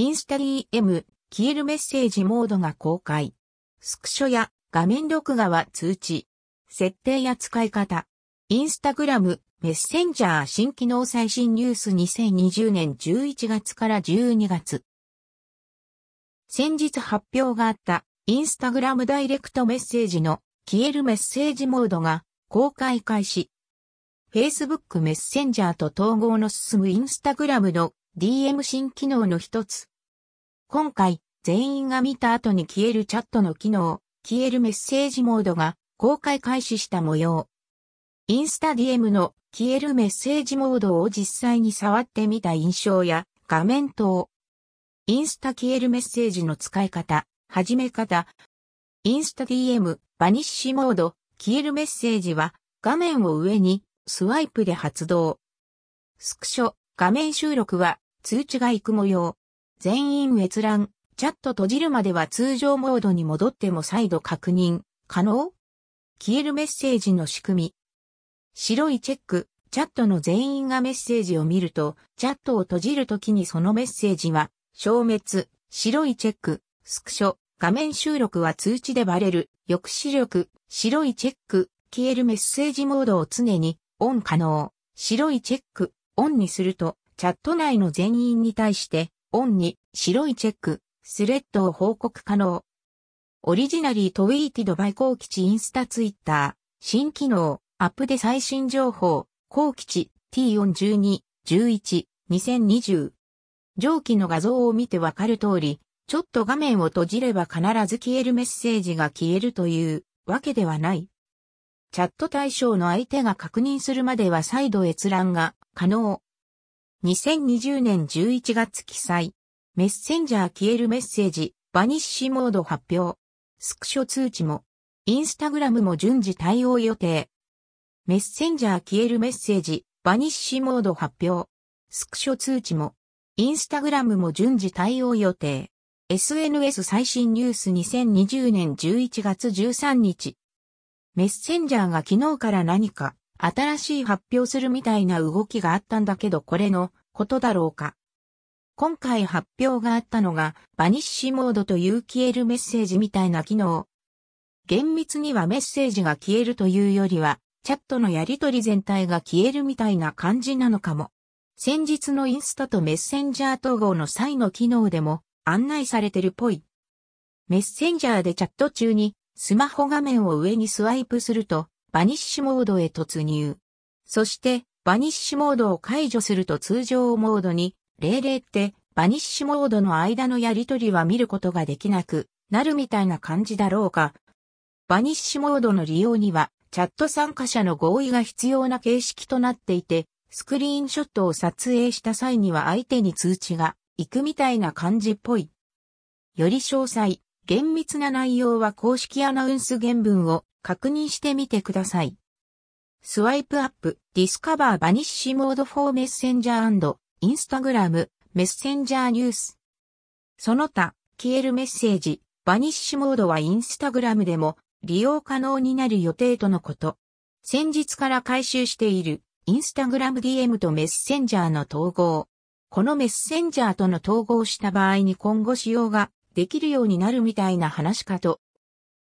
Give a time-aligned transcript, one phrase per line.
[0.00, 3.34] インスタ DM、消えるメッセージモードが公開。
[3.80, 6.26] スクショや画面録画は通知。
[6.70, 8.06] 設定や使い方。
[8.48, 14.84] インスタグラム、メッセンジャー新機能最新ニュース2020年11月から12月。
[16.48, 23.50] 先日発表があったインスタグラムダイレクトメッセージの消えるメッセージモードが公開開始。
[24.32, 29.89] Facebook メッセンジャーと統合の進むインスタグラムの DM 新機能の一つ。
[30.72, 37.48] 今回、全員が見た後に消えるチャットの機能、消えるメッセージモードが公開開始した模様。
[38.28, 44.30] インスタ DM の消えるメッセージモードを実際に触ってみた印象や画面等。
[45.08, 48.28] インスタ消えるメッセージの使い方、始め方。
[49.02, 55.40] インスタ DM、バニッシュモード、消えるメッセージは画面を上にスワイプで発動。
[56.18, 59.36] スクショ、画面収録は通知が行く模様。
[59.80, 65.52] 全員閲覧、チャット閉じるまでは通常モードに戻っても再度確認、可能？
[66.22, 67.74] 消えるメッセージの仕組み。
[68.52, 92.64] 白いチェック、チャットの全員がメッセージを見ると、チャットを閉じるときにそのメッセージは、消滅、白いチェック、スクショ、画面収録は通知でバレる、抑止力、白いチェック、消えるメッセージモードを常に、オン可能、白いチェック、オンにすると、チャット内の全員に対して、オンに、白いチェック、スレッドを報告可能。
[93.42, 103.12] オリジナリートウィーティドバイコーキチインスタツイッター、新機能、アップで最新情報、後期値 T412、11、2020。
[103.76, 111.06] 上記の画像を見てわかる通り、ちょっと画面を閉じれば必ず消えるメッセージが消えるというわけではない。
[111.92, 116.20] チャット対象の相手が確認するまでは再度閲覧が可能。
[117.02, 119.34] 2020年11月記載。
[119.74, 123.18] メッセンジャー消えるメッセージ、バニッシュモード発表。
[123.58, 124.64] スクショ通知も。
[125.06, 127.30] インスタグラムも順次対応予定。
[128.04, 131.48] メッセンジャー消えるメッセージ、バニッシュモード発表。
[131.88, 132.92] スクショ通知も。
[133.38, 135.70] インスタグラムも順次対応予定。
[136.10, 140.36] SNS 最新ニュース2020年11月13日。
[141.14, 147.94] メッセンジャーが昨日から何か新しい発表するみたいな動きがあったんだけどこれのことだろうか？
[148.76, 153.86] 今回発表があったのがバニッシュモードという消えるメッセージみたいな機能。
[154.66, 161.10] 厳密にはメッセージが消えるというよりはチャットのやりとり全体が消えるみたいな感じなのかも。
[161.56, 166.62] 先日のインスタとメッセンジャー統合の際の機能でも案内されてるっぽい。
[167.48, 173.56] メッセンジャーでチャット中にスマホ画面を上にスワイプするとバニッシュモードへ突入。
[174.04, 184.14] そしてバニッシュモードを解除すると通常モードに命令ってバニッシュモードの間のやりとりは見ることができなくなるみたいな感じだろうか。
[184.86, 195.50] バニッシュモードの利用にはチャット参加者の合意が必要な形式となっていて、スクリーンショットを撮影した際には相手に通知が行くみたいな感じっぽい。
[196.36, 202.16] より詳細、厳密な内容は公式アナウンス原文を確認してみてください。
[203.02, 209.58] Swipe up、discover Vanish Mode for Messenger Instagram、Messenger News。
[210.38, 216.96] その他、消えるメッセージ、 Vanish Mode はインスタグラムでも利用可能になる予定とのこと。
[217.42, 222.28] 先日から回収しているインスタグラム DM とメッセンジャーの統合。
[222.68, 228.40] このメッセンジャーとの統合した場合に今後使用ができるようになるみたいな話かと